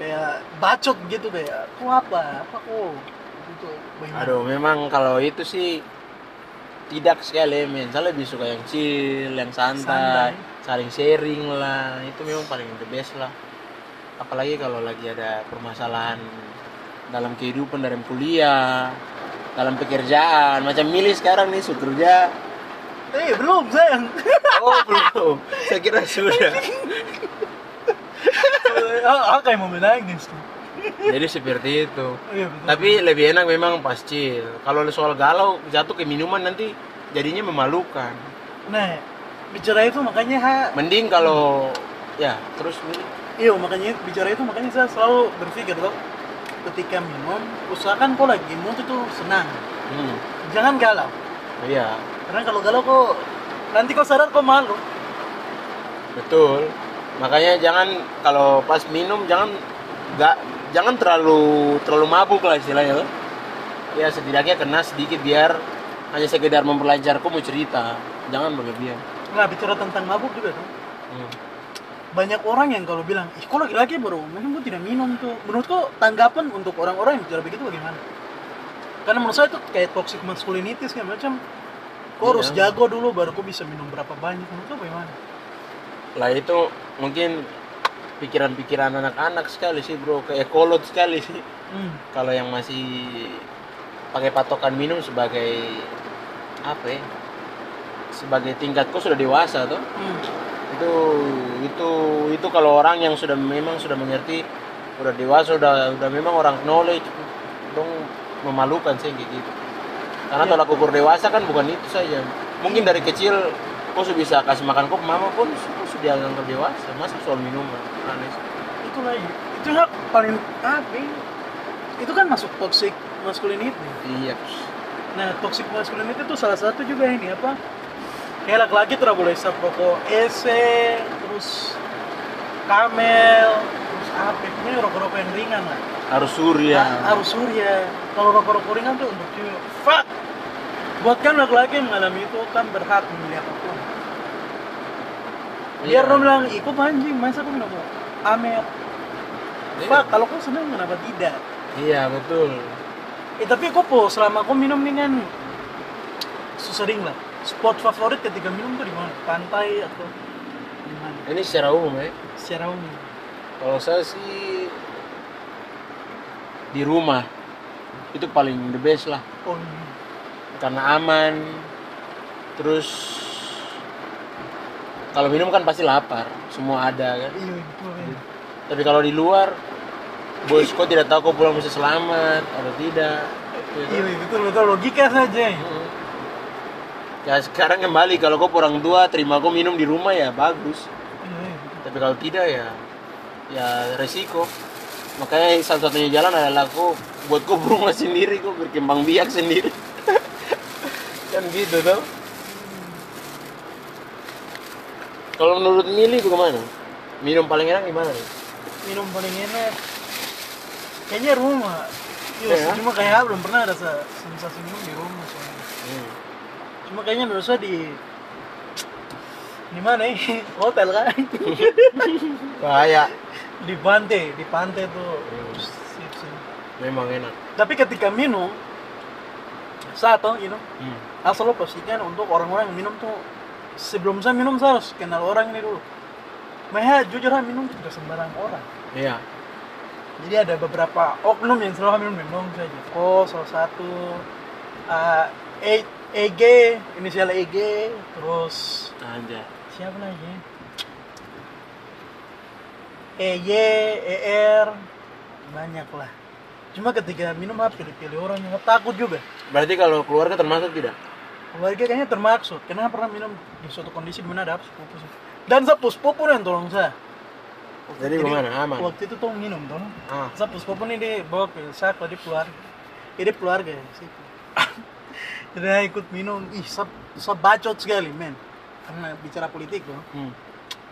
kayak 0.00 0.40
bacot 0.56 0.96
gitu 1.12 1.28
kayak, 1.28 1.68
kok 1.76 1.90
apa, 1.90 2.46
apa 2.46 2.56
kok, 2.62 2.94
itu 3.52 3.68
bagaimana? 4.00 4.22
Aduh, 4.24 4.40
memang 4.46 4.78
kalau 4.88 5.20
itu 5.20 5.44
sih 5.44 5.84
tidak 6.88 7.20
sekali 7.24 7.64
men. 7.68 7.88
Saya 7.92 8.12
lebih 8.12 8.24
suka 8.24 8.44
yang 8.48 8.62
chill, 8.68 9.32
yang 9.32 9.52
santai, 9.52 10.32
saling 10.64 10.88
sharing 10.88 11.48
lah. 11.48 12.00
Itu 12.04 12.24
memang 12.24 12.44
paling 12.48 12.68
the 12.80 12.88
best 12.88 13.12
lah. 13.16 13.32
Apalagi 14.20 14.60
kalau 14.60 14.84
lagi 14.84 15.08
ada 15.08 15.46
permasalahan 15.48 16.20
dalam 17.12 17.36
kehidupan 17.36 17.84
dalam 17.84 18.00
kuliah, 18.08 18.92
dalam 19.56 19.76
pekerjaan. 19.76 20.64
Macam 20.64 20.88
milih 20.88 21.12
sekarang 21.16 21.52
nih 21.52 21.62
kerja. 21.64 22.32
Eh 23.12 23.36
belum 23.36 23.68
sayang. 23.68 24.04
Oh 24.62 24.78
belum. 24.86 25.36
Saya 25.66 25.82
kira 25.82 26.06
sudah. 26.06 26.54
ah, 29.02 29.34
ah, 29.34 29.40
kayak 29.42 29.58
mau 29.58 29.66
menangis. 29.66 30.30
Jadi 31.02 31.26
seperti 31.26 31.90
itu. 31.90 32.08
Iya 32.30 32.46
betul. 32.46 32.66
Tapi 32.70 32.88
lebih 33.02 33.24
enak 33.34 33.44
memang 33.50 33.82
pas 33.82 33.98
chill. 34.06 34.46
Kalau 34.62 34.86
soal 34.94 35.18
galau 35.18 35.58
jatuh 35.74 35.98
ke 35.98 36.06
minuman 36.06 36.46
nanti 36.46 36.70
jadinya 37.10 37.42
memalukan. 37.50 38.14
Nah, 38.70 39.02
bicara 39.50 39.82
itu 39.82 39.98
makanya 39.98 40.38
ha, 40.38 40.54
Mending 40.78 41.10
kalau 41.10 41.74
ya 42.22 42.38
terus 42.54 42.78
milih. 42.86 43.21
Iya 43.42 43.52
makanya 43.58 43.90
bicara 44.06 44.30
itu 44.30 44.42
makanya 44.46 44.70
saya 44.70 44.86
selalu 44.86 45.34
berpikir 45.36 45.74
loh, 45.74 45.90
ketika 46.70 47.02
minum 47.02 47.42
usahakan 47.74 48.14
kau 48.14 48.30
lagi 48.30 48.54
mood 48.62 48.78
itu 48.78 48.96
senang, 49.18 49.46
Hmm, 49.90 50.14
jangan 50.54 50.78
galau. 50.78 51.10
iya 51.66 51.98
Karena 52.30 52.40
kalau 52.46 52.60
galau 52.62 52.80
kok 52.80 53.18
nanti 53.74 53.90
kau 53.92 54.06
sadar 54.06 54.30
kau 54.30 54.40
malu. 54.40 54.78
betul. 56.14 56.70
Makanya 57.20 57.60
jangan 57.60 57.88
kalau 58.22 58.64
pas 58.64 58.80
minum 58.88 59.26
jangan 59.28 59.52
nggak 60.16 60.34
jangan 60.72 60.94
terlalu 60.96 61.76
terlalu 61.84 62.06
mabuk 62.08 62.40
lah 62.40 62.56
istilahnya 62.56 63.02
loh. 63.02 63.08
Ya 63.92 64.08
setidaknya 64.08 64.56
kena 64.56 64.80
sedikit 64.80 65.20
biar 65.20 65.52
hanya 66.12 66.24
sekedar 66.24 66.64
memperlancar 66.64 67.20
kau 67.20 67.28
mau 67.28 67.42
cerita. 67.44 68.00
Jangan 68.32 68.56
berlebihan. 68.56 68.96
Nah 69.36 69.44
bicara 69.44 69.76
tentang 69.76 70.08
mabuk 70.08 70.32
juga 70.32 70.56
tuh. 70.56 70.66
Hmm. 71.12 71.28
Banyak 72.12 72.44
orang 72.44 72.76
yang 72.76 72.84
kalau 72.84 73.00
bilang, 73.00 73.32
ih 73.40 73.44
kok 73.48 73.56
laki-laki 73.56 73.96
baru 73.96 74.20
minum 74.28 74.60
kok 74.60 74.64
tidak 74.68 74.82
minum 74.84 75.16
tuh. 75.16 75.32
Menurut 75.48 75.64
kau 75.64 75.88
tanggapan 75.96 76.52
untuk 76.52 76.76
orang-orang 76.76 77.16
yang 77.16 77.24
bicara 77.24 77.40
begitu 77.40 77.62
bagaimana? 77.64 77.96
Karena 79.08 79.18
menurut 79.18 79.36
saya 79.36 79.48
itu 79.48 79.58
kayak 79.72 79.90
toxic 79.96 80.20
masculinity 80.22 80.84
segala 80.88 81.16
macam. 81.16 81.40
Iya. 82.22 82.28
harus 82.30 82.54
jago 82.54 82.86
dulu 82.86 83.10
baru 83.10 83.34
kau 83.34 83.42
bisa 83.42 83.66
minum 83.66 83.88
berapa 83.90 84.12
banyak. 84.20 84.44
Menurut 84.46 84.66
kau 84.68 84.78
bagaimana? 84.78 85.10
Lah 86.20 86.28
itu 86.30 86.58
mungkin 87.00 87.42
pikiran-pikiran 88.20 88.94
anak-anak 88.94 89.50
sekali 89.50 89.82
sih 89.82 89.98
bro, 89.98 90.22
kayak 90.22 90.52
kolot 90.52 90.84
sekali 90.86 91.18
sih. 91.18 91.40
Hmm. 91.72 91.88
kalau 92.12 92.36
yang 92.36 92.52
masih 92.52 92.84
pakai 94.12 94.28
patokan 94.28 94.76
minum 94.76 95.00
sebagai 95.00 95.72
apa 96.60 96.84
ya 96.84 97.00
sebagai 98.12 98.52
tingkat 98.60 98.92
kok 98.92 99.00
sudah 99.00 99.16
dewasa 99.16 99.64
tuh 99.64 99.80
Hmm. 99.80 100.20
Itu 100.72 100.92
itu 101.62 101.90
itu 102.32 102.46
kalau 102.48 102.80
orang 102.80 103.00
yang 103.00 103.14
sudah 103.14 103.36
memang 103.36 103.76
sudah 103.76 103.96
mengerti 103.96 104.44
udah 105.00 105.12
dewasa 105.16 105.56
udah 105.56 105.96
udah 105.98 106.08
memang 106.08 106.34
orang 106.36 106.56
knowledge 106.64 107.04
dong 107.72 107.88
memalukan 108.44 108.96
sih 109.00 109.12
kayak 109.14 109.28
gitu. 109.30 109.50
Karena 110.32 110.44
Iya. 110.48 110.52
tolak 110.56 110.68
ukur 110.72 110.90
dewasa 110.90 111.28
kan 111.28 111.44
bukan 111.44 111.68
itu 111.68 111.86
saja. 111.92 112.24
Mungkin 112.64 112.82
dari 112.88 113.04
kecil 113.04 113.34
kok 113.92 114.02
sudah 114.08 114.18
bisa 114.18 114.36
kasih 114.44 114.64
makan 114.64 114.88
kok 114.88 115.00
mama 115.04 115.28
pun 115.36 115.48
kok 115.52 115.88
sudah 115.92 116.16
anggap 116.16 116.46
dewasa. 116.48 116.88
Masa 116.96 117.16
soal 117.24 117.36
minuman? 117.36 117.80
Aneh 118.08 118.30
itu 118.92 119.00
lagi 119.00 119.24
itu 119.62 119.68
hak 119.72 119.88
paling 120.12 120.36
apa 120.60 120.92
ya? 120.92 121.06
itu 122.02 122.12
kan 122.12 122.26
masuk 122.26 122.50
toxic 122.58 122.92
masculinity. 123.24 123.72
Iya. 124.20 124.34
Nah 125.16 125.32
toxic 125.40 125.64
masculinity 125.70 126.20
itu 126.20 126.34
salah 126.36 126.58
satu 126.58 126.82
juga 126.84 127.08
ini 127.08 127.30
apa 127.32 127.56
kayak 128.44 128.58
laki-laki 128.66 128.94
tidak 128.96 129.14
boleh 129.14 129.32
isap 129.32 129.54
rokok. 129.58 129.96
Ese 130.08 130.98
terus 131.00 131.78
kamel 132.66 133.50
terus 133.62 134.08
apa? 134.14 134.42
Ini 134.42 134.78
rokok-rokok 134.78 135.18
yang 135.18 135.32
ringan 135.34 135.62
lah. 135.62 135.80
Harus 136.12 136.30
surya. 136.34 136.78
Ha- 136.82 137.14
harus 137.14 137.28
surya. 137.30 137.86
Kalau 138.12 138.30
rokok-rokok 138.34 138.72
ringan 138.76 138.94
tuh 138.98 139.08
untuk 139.08 139.28
cewek. 139.32 139.60
Fuck! 139.82 140.06
Buat 141.02 141.18
kan 141.18 141.34
laki-laki 141.34 141.82
yang 141.82 141.90
mengalami 141.90 142.22
itu 142.22 142.38
kan 142.54 142.64
berhak 142.70 143.02
memilih 143.10 143.42
apa 143.42 143.52
pun 143.58 143.76
biar 145.82 146.06
Iya. 146.06 146.10
lo 146.10 146.16
bilang 146.22 146.46
ikut 146.46 146.74
anjing? 146.78 147.16
Masa 147.18 147.42
aku 147.42 147.50
minum 147.50 147.66
amel 148.22 148.62
Iya. 149.82 149.88
fuck 149.90 150.04
kalau 150.14 150.30
kau 150.30 150.38
senang 150.38 150.70
kenapa 150.70 150.94
tidak? 151.10 151.34
Iya 151.74 152.06
betul. 152.06 152.54
Eh 153.42 153.46
tapi 153.50 153.66
kok 153.66 153.90
po 153.90 154.06
selama 154.06 154.46
kau 154.46 154.54
minum 154.54 154.78
nih 154.78 154.94
kan 154.94 155.12
sering 156.54 157.02
lah. 157.02 157.16
Spot 157.42 157.74
favorit 157.76 158.20
ketika 158.20 158.46
minum 158.48 158.74
tuh 158.74 158.84
di 158.84 158.92
mana? 158.92 159.10
Pantai 159.22 159.82
atau 159.82 160.06
Gimana? 160.82 161.18
ini 161.28 161.42
secara 161.42 161.70
umum 161.70 161.94
ya 161.96 162.10
Secara 162.34 162.68
umum. 162.68 162.92
kalau 163.58 163.78
saya 163.78 164.02
sih 164.02 164.66
di 166.70 166.82
rumah 166.82 167.22
itu 168.10 168.24
paling 168.26 168.70
the 168.70 168.78
best 168.78 169.06
lah 169.06 169.20
Oh, 169.42 169.54
iya. 169.54 169.82
karena 170.58 170.96
aman 170.96 171.34
terus 172.54 172.88
kalau 175.10 175.28
minum 175.28 175.48
kan 175.48 175.62
pasti 175.62 175.82
lapar 175.82 176.24
semua 176.48 176.88
ada 176.88 177.18
kan 177.18 177.32
Iya, 177.32 177.52
betul. 177.54 177.92
ya. 177.92 178.18
tapi 178.66 178.82
kalau 178.82 179.00
di 179.00 179.10
luar 179.10 179.50
bos 180.44 180.68
kok 180.68 180.86
tidak 180.86 181.06
tahu 181.06 181.22
kau 181.24 181.34
pulang 181.34 181.54
bisa 181.54 181.68
selamat 181.68 182.42
atau 182.42 182.72
tidak 182.76 183.20
Iya, 183.72 184.04
iya, 184.04 184.16
betul, 184.20 184.40
betul. 184.44 184.64
Logika 184.68 185.08
saja. 185.08 185.48
Mm. 185.48 185.81
Ya 187.22 187.38
sekarang 187.38 187.78
kembali 187.80 188.18
kalau 188.18 188.36
kau 188.36 188.50
orang 188.52 188.82
tua 188.82 189.06
terima 189.06 189.38
kau 189.38 189.50
minum 189.50 189.74
di 189.74 189.86
rumah 189.86 190.10
ya 190.10 190.30
bagus 190.30 190.86
Iya, 191.22 191.38
iya, 191.38 191.56
tapi 191.82 191.96
kalau 191.96 192.16
tidak 192.18 192.44
ya 192.44 192.66
ya 193.48 193.66
resiko 193.94 194.42
makanya 195.16 195.60
satu-satunya 195.60 196.08
jalan 196.10 196.32
adalah 196.32 196.66
kau 196.66 196.98
buat 197.26 197.42
kau 197.44 197.54
berumah 197.62 197.94
sendiri 197.94 198.42
kau 198.42 198.50
berkembang 198.52 199.02
biak 199.02 199.28
sendiri 199.28 199.70
kan 201.32 201.42
gitu 201.48 201.78
tuh 201.78 202.00
kalau 205.32 205.58
menurut 205.58 205.86
Mili 205.88 206.18
bagaimana 206.18 206.60
minum 207.20 207.46
paling 207.46 207.66
enak 207.66 207.84
di 207.84 207.94
mana 207.94 208.10
nih 208.10 208.28
Minum 208.82 209.06
paling 209.14 209.30
enak. 209.30 209.70
Kayaknya 211.06 211.38
rumah. 211.38 211.86
Iya, 212.42 212.50
Iya. 212.50 212.70
cuma 212.74 212.90
kayak 212.90 213.30
belum 213.30 213.38
pernah 213.38 213.62
ada 213.62 213.78
se- 213.78 214.02
sensasi 214.18 214.58
minum 214.58 214.82
di 214.82 214.90
rumah 214.90 215.22
soalnya. 215.22 215.62
Hmm. 215.86 216.06
Cuma 216.92 217.08
kayaknya 217.08 217.24
menurut 217.24 217.40
saya 217.40 217.56
di 217.56 217.88
di 219.72 219.80
mana 219.80 220.04
ya? 220.04 220.44
Hotel 220.60 220.92
kan? 220.92 221.08
bahaya 222.62 223.08
di 223.64 223.72
pantai, 223.80 224.36
di 224.36 224.44
pantai 224.52 224.84
tuh. 224.92 225.16
Hmm. 225.24 225.56
Memang 226.84 227.08
enak 227.08 227.32
Tapi 227.56 227.72
ketika 227.80 228.12
minum 228.12 228.52
satu, 229.96 230.36
you 230.36 230.52
know, 230.52 230.60
hmm. 230.84 231.24
asal 231.24 231.48
lo 231.48 231.56
pastikan 231.56 232.04
untuk 232.04 232.28
orang-orang 232.28 232.68
yang 232.68 232.84
minum 232.84 232.94
tuh 233.00 233.16
sebelum 233.80 234.20
saya 234.20 234.36
minum 234.36 234.60
saya 234.60 234.76
harus 234.76 234.92
kenal 235.00 235.24
orang 235.24 235.48
ini 235.48 235.64
dulu. 235.64 235.80
Maya 236.76 237.08
jujur 237.08 237.32
minum 237.40 237.72
tidak 237.72 237.92
sembarang 237.96 238.28
orang. 238.36 238.64
iya 238.92 239.16
Jadi 240.28 240.34
ada 240.36 240.54
beberapa 240.60 241.16
oknum 241.24 241.56
yang 241.56 241.72
selalu 241.72 242.04
minum 242.04 242.16
minum 242.20 242.44
saja. 242.52 242.80
Ko 242.92 243.24
salah 243.24 243.48
satu 243.48 244.20
uh, 244.92 245.26
E 245.64 246.01
EG 246.12 246.42
inisial 247.00 247.32
EG 247.32 247.56
terus 248.12 248.56
aja 249.00 249.40
siapa 249.72 249.96
lagi? 249.96 250.32
EY, 253.16 253.48
ER 254.04 254.76
banyak 255.52 255.88
lah. 255.96 256.10
Cuma 256.76 256.92
ketika 256.92 257.32
minum 257.36 257.56
harus 257.60 257.76
pilih-pilih 257.76 258.20
orang 258.20 258.40
yang 258.40 258.56
takut 258.64 258.92
juga. 258.96 259.20
berarti 259.52 259.76
kalau 259.76 260.04
keluarga 260.04 260.36
termasuk 260.36 260.72
tidak 260.76 260.92
Keluarga 261.52 261.84
kayaknya 261.84 262.08
termaksud. 262.08 262.60
Karena 262.64 262.88
pernah 262.88 263.08
minum 263.12 263.32
di 263.60 263.68
suatu 263.68 263.92
kondisi 263.92 264.24
di 264.24 264.28
mana 264.28 264.44
ada 264.44 264.60
sepupu 264.60 264.96
sih. 265.00 265.10
Dan 265.48 265.64
sepupu 265.68 266.28
yang 266.28 266.44
tolong 266.44 266.68
saya. 266.68 266.92
jadi 268.00 268.24
gimana 268.24 268.48
aman 268.64 268.80
Waktu 268.80 269.04
itu 269.04 269.16
tuh 269.20 269.32
minum 269.36 269.60
tuh. 269.68 269.80
ah 270.08 270.28
Sepupu 270.36 270.84
ini 270.88 270.96
dia 270.96 271.24
bawa 271.24 271.48
ke 271.48 271.60
saya 271.72 271.92
kalau 271.96 272.08
dia 272.08 272.20
keluarga. 272.20 272.60
Ini 273.20 273.32
keluarga. 273.36 273.72
Jadi 273.76 274.08
saya 275.54 275.84
ikut 275.84 276.06
minum. 276.10 276.44
Ih, 276.56 276.64
saya, 276.64 276.88
saya 277.16 277.36
bacot 277.36 277.76
sekali 277.76 278.08
men. 278.12 278.34
Karena 278.88 279.14
bicara 279.20 279.46
politik 279.48 279.84
tuh. 279.84 279.96
hmm. 280.16 280.32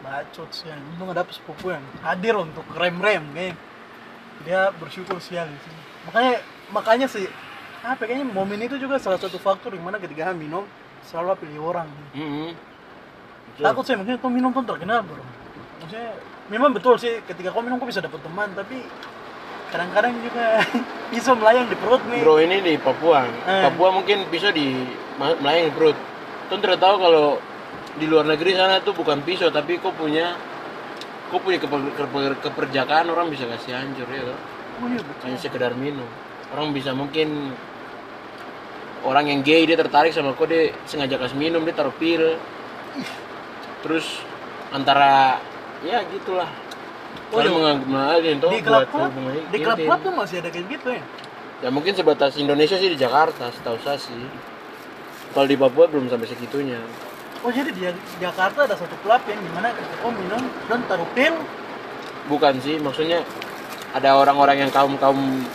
Bacot 0.05 0.49
sekali. 0.53 0.81
Untung 0.95 1.11
ada 1.13 1.25
sepupu 1.29 1.73
yang 1.73 1.85
hadir 2.05 2.35
untuk 2.37 2.65
rem-rem 2.77 3.25
kayak. 3.33 3.57
Dia 4.45 4.73
bersyukur 4.77 5.21
sekali. 5.21 5.53
Makanya 6.09 6.41
makanya 6.73 7.07
sih 7.11 7.29
apa 7.81 8.05
kayaknya 8.05 8.29
momen 8.29 8.61
itu 8.61 8.77
juga 8.77 9.01
salah 9.01 9.17
satu 9.17 9.41
faktor 9.41 9.73
yang 9.73 9.89
mana 9.89 9.97
ketika 9.97 10.33
minum 10.37 10.65
selalu 11.05 11.37
pilih 11.45 11.61
orang. 11.73 11.89
Hmm. 12.13 12.53
Takut 13.61 13.85
sih 13.85 13.97
maksudnya 13.97 14.21
kau 14.21 14.33
minum 14.33 14.53
tuh 14.53 14.65
terkenal 14.65 15.05
bro. 15.05 15.21
Maksudnya 15.81 16.17
memang 16.53 16.77
betul 16.77 16.97
sih 17.01 17.21
ketika 17.25 17.53
kau 17.53 17.65
minum 17.65 17.81
kau 17.81 17.89
bisa 17.89 18.05
dapat 18.05 18.21
teman 18.21 18.53
tapi 18.53 18.85
kadang-kadang 19.71 20.13
juga 20.21 20.61
bisa 21.15 21.31
melayang 21.35 21.67
di 21.71 21.77
perut 21.79 22.03
nih. 22.11 22.21
Bro 22.21 22.35
ini 22.43 22.57
di 22.61 22.75
Papua. 22.77 23.25
Eh. 23.27 23.63
Papua 23.71 23.89
mungkin 23.95 24.27
bisa 24.29 24.51
di 24.51 24.87
melayang 25.19 25.71
di 25.71 25.75
perut. 25.75 25.97
Tuh 26.51 26.59
tidak 26.59 26.83
tahu 26.83 26.99
kalau 26.99 27.27
di 27.99 28.07
luar 28.07 28.27
negeri 28.27 28.55
sana 28.55 28.79
tuh 28.83 28.95
bukan 28.95 29.23
pisau 29.27 29.51
tapi 29.51 29.79
kau 29.83 29.91
punya 29.91 30.35
kau 31.31 31.43
punya 31.43 31.59
keper- 31.59 31.95
keper- 31.95 32.39
keperjakaan 32.43 33.11
orang 33.11 33.31
bisa 33.31 33.47
kasih 33.47 33.79
hancur 33.79 34.07
ya 34.11 34.23
toh. 34.27 34.39
Oh 34.83 34.87
iya 34.91 35.01
betul. 35.03 35.23
Hanya 35.31 35.39
sekedar 35.39 35.73
minum. 35.79 36.07
Orang 36.51 36.75
bisa 36.75 36.91
mungkin 36.91 37.55
orang 39.07 39.31
yang 39.31 39.41
gay 39.47 39.65
dia 39.65 39.79
tertarik 39.79 40.11
sama 40.11 40.35
kau 40.35 40.47
dia 40.51 40.75
sengaja 40.91 41.15
kasih 41.19 41.39
minum 41.39 41.63
dia 41.63 41.75
taruh 41.75 41.95
pil. 41.95 42.35
Terus 43.87 44.07
antara 44.75 45.39
ya 45.87 46.03
gitulah. 46.11 46.51
Oh, 47.31 47.39
menganggap 47.39 47.87
mengenalin 47.87 48.37
tuh 48.43 48.51
Di 48.51 48.63
buat 48.67 48.91
hubungan 48.91 49.33
di 49.55 49.59
klub-klub 49.63 50.01
tuh 50.03 50.13
masih 50.19 50.37
ada 50.43 50.51
kayak 50.51 50.67
gitu 50.67 50.89
ya. 50.99 51.05
Ya 51.61 51.69
mungkin 51.71 51.93
sebatas 51.95 52.35
Indonesia 52.41 52.75
sih 52.75 52.91
di 52.91 52.99
Jakarta, 52.99 53.55
setahu 53.55 53.79
saya 53.87 54.01
sih. 54.01 54.19
Kalau 55.31 55.47
di 55.47 55.55
Papua 55.55 55.87
belum 55.87 56.11
sampai 56.11 56.27
segitunya. 56.27 56.83
Oh 57.47 57.55
jadi 57.55 57.71
di 57.71 57.87
Jakarta 58.19 58.67
ada 58.67 58.75
satu 58.75 58.99
klub 59.07 59.23
yang 59.31 59.39
di 59.39 59.51
mana 59.55 59.71
kau 60.03 60.11
minum 60.11 60.43
dan 60.67 60.83
taruh 60.91 61.07
pil. 61.15 61.39
Bukan 62.27 62.59
sih, 62.59 62.83
maksudnya 62.83 63.23
ada 63.95 64.19
orang-orang 64.19 64.67
yang 64.67 64.71
kaum 64.75 64.99
kaum 64.99 65.47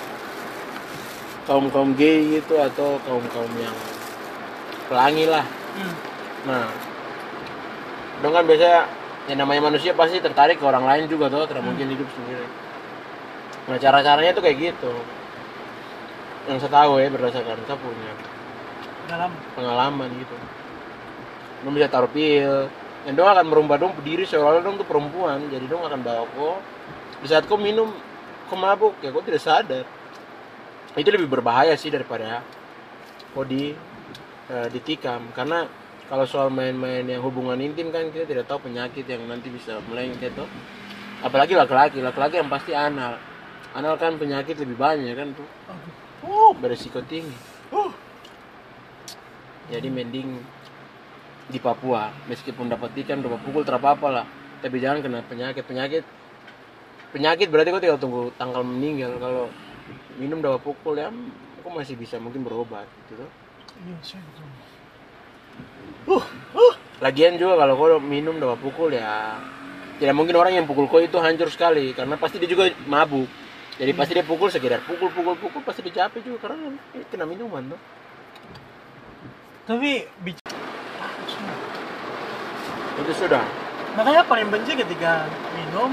kaum 1.46 1.66
kaum 1.70 1.92
gay 2.00 2.40
gitu 2.40 2.56
atau 2.58 2.98
kaum 3.04 3.22
kaum 3.36 3.52
yang 3.60 3.76
pelangi 4.88 5.28
lah. 5.28 5.46
Hmm. 5.76 5.94
Nah, 6.48 6.66
dong 8.24 8.34
kan 8.34 8.44
biasanya 8.48 8.88
yang 9.26 9.42
namanya 9.42 9.74
manusia 9.74 9.98
pasti 9.98 10.22
tertarik 10.22 10.62
ke 10.62 10.66
orang 10.66 10.86
lain 10.86 11.10
juga 11.10 11.30
tuh, 11.34 11.50
tidak 11.50 11.66
mungkin 11.66 11.90
hidup 11.90 12.06
sendiri. 12.14 12.46
Nah 13.66 13.78
cara 13.82 14.06
caranya 14.06 14.32
tuh 14.38 14.44
kayak 14.46 14.58
gitu. 14.62 14.94
Yang 16.46 16.58
saya 16.66 16.86
tahu 16.86 17.02
ya 17.02 17.10
berdasarkan 17.10 17.58
saya 17.66 17.78
punya 17.82 18.14
Dalam 19.10 19.34
pengalaman 19.58 20.10
gitu. 20.22 20.36
Dong 21.66 21.74
bisa 21.74 21.90
taruh 21.90 22.10
pil. 22.10 22.70
Dan 23.06 23.14
dong 23.14 23.30
akan 23.30 23.46
merubah 23.46 23.78
dong 23.78 23.94
diri 24.02 24.26
seolah-olah 24.26 24.62
dong 24.62 24.78
tuh 24.78 24.86
perempuan. 24.86 25.42
Jadi 25.50 25.66
dong 25.66 25.82
akan 25.82 26.00
bawa 26.06 26.26
kok. 26.30 26.58
Di 27.22 27.28
saat 27.30 27.50
kau 27.50 27.58
minum 27.58 27.90
kau 28.50 28.58
mabuk 28.58 28.94
ya 29.02 29.10
kau 29.10 29.26
tidak 29.26 29.42
sadar. 29.42 29.86
Itu 30.94 31.10
lebih 31.10 31.30
berbahaya 31.30 31.74
sih 31.74 31.90
daripada 31.90 32.46
kau 33.34 33.46
di 33.46 33.74
eh, 34.50 34.68
ditikam. 34.70 35.34
Karena 35.34 35.66
kalau 36.06 36.26
soal 36.30 36.54
main-main 36.54 37.02
yang 37.02 37.22
hubungan 37.26 37.58
intim 37.58 37.90
kan 37.90 38.14
kita 38.14 38.30
tidak 38.30 38.46
tahu 38.46 38.70
penyakit 38.70 39.10
yang 39.10 39.26
nanti 39.26 39.50
bisa 39.50 39.82
melengket 39.90 40.38
tuh. 40.38 40.46
Apalagi 41.26 41.58
laki-laki 41.58 41.98
laki-laki 41.98 42.38
yang 42.38 42.52
pasti 42.52 42.78
anal. 42.78 43.18
Anal 43.74 43.98
kan 43.98 44.22
penyakit 44.22 44.62
lebih 44.62 44.78
banyak 44.78 45.18
kan 45.18 45.34
tuh. 45.34 45.50
Oh, 46.26 46.54
beresiko 46.54 47.02
tinggi. 47.10 47.34
Uh, 47.74 47.90
jadi 49.74 49.90
mending 49.90 50.46
di 51.50 51.58
Papua 51.58 52.14
meskipun 52.30 52.70
dapat 52.70 52.94
ikan 53.02 53.26
dapat 53.26 53.42
pukul 53.42 53.66
terapa 53.66 54.10
lah. 54.14 54.26
Tapi 54.62 54.78
jangan 54.78 55.02
kena 55.02 55.20
penyakit 55.26 55.66
penyakit. 55.66 56.06
Penyakit 57.10 57.48
berarti 57.50 57.70
kau 57.74 57.82
tinggal 57.82 57.98
tunggu 57.98 58.22
tanggal 58.38 58.62
meninggal. 58.62 59.18
Kalau 59.18 59.50
minum 60.22 60.38
dapat 60.38 60.62
pukul 60.62 61.02
ya 61.02 61.10
kau 61.66 61.74
masih 61.74 61.98
bisa 61.98 62.22
mungkin 62.22 62.46
berobat 62.46 62.86
gitu 63.06 63.26
tuh. 63.26 63.32
Iya 63.82 63.98
betul. 63.98 64.75
Lagian 67.06 67.38
juga 67.38 67.62
kalau 67.62 67.78
kau 67.78 68.02
minum 68.02 68.42
dapat 68.42 68.58
pukul 68.66 68.90
ya 68.90 69.38
tidak 70.02 70.18
mungkin 70.18 70.34
orang 70.42 70.58
yang 70.58 70.66
pukul 70.66 70.90
kau 70.90 70.98
itu 70.98 71.14
hancur 71.22 71.54
sekali 71.54 71.94
karena 71.94 72.18
pasti 72.18 72.42
dia 72.42 72.50
juga 72.50 72.74
mabuk. 72.90 73.30
Jadi 73.78 73.92
pasti 73.94 74.12
dia 74.18 74.26
pukul 74.26 74.50
sekedar 74.50 74.82
pukul 74.88 75.14
pukul 75.14 75.38
pukul 75.38 75.62
pasti 75.62 75.86
dia 75.86 76.08
capek 76.08 76.26
juga 76.26 76.50
karena 76.50 76.74
eh, 76.98 77.06
kena 77.12 77.28
minuman 77.28 77.76
tuh 77.76 77.82
Tapi 79.70 80.08
bicara 80.24 80.56
itu 82.96 83.14
sudah. 83.20 83.44
Makanya 84.00 84.24
paling 84.26 84.48
benci 84.48 84.74
ketika 84.80 85.28
minum 85.54 85.92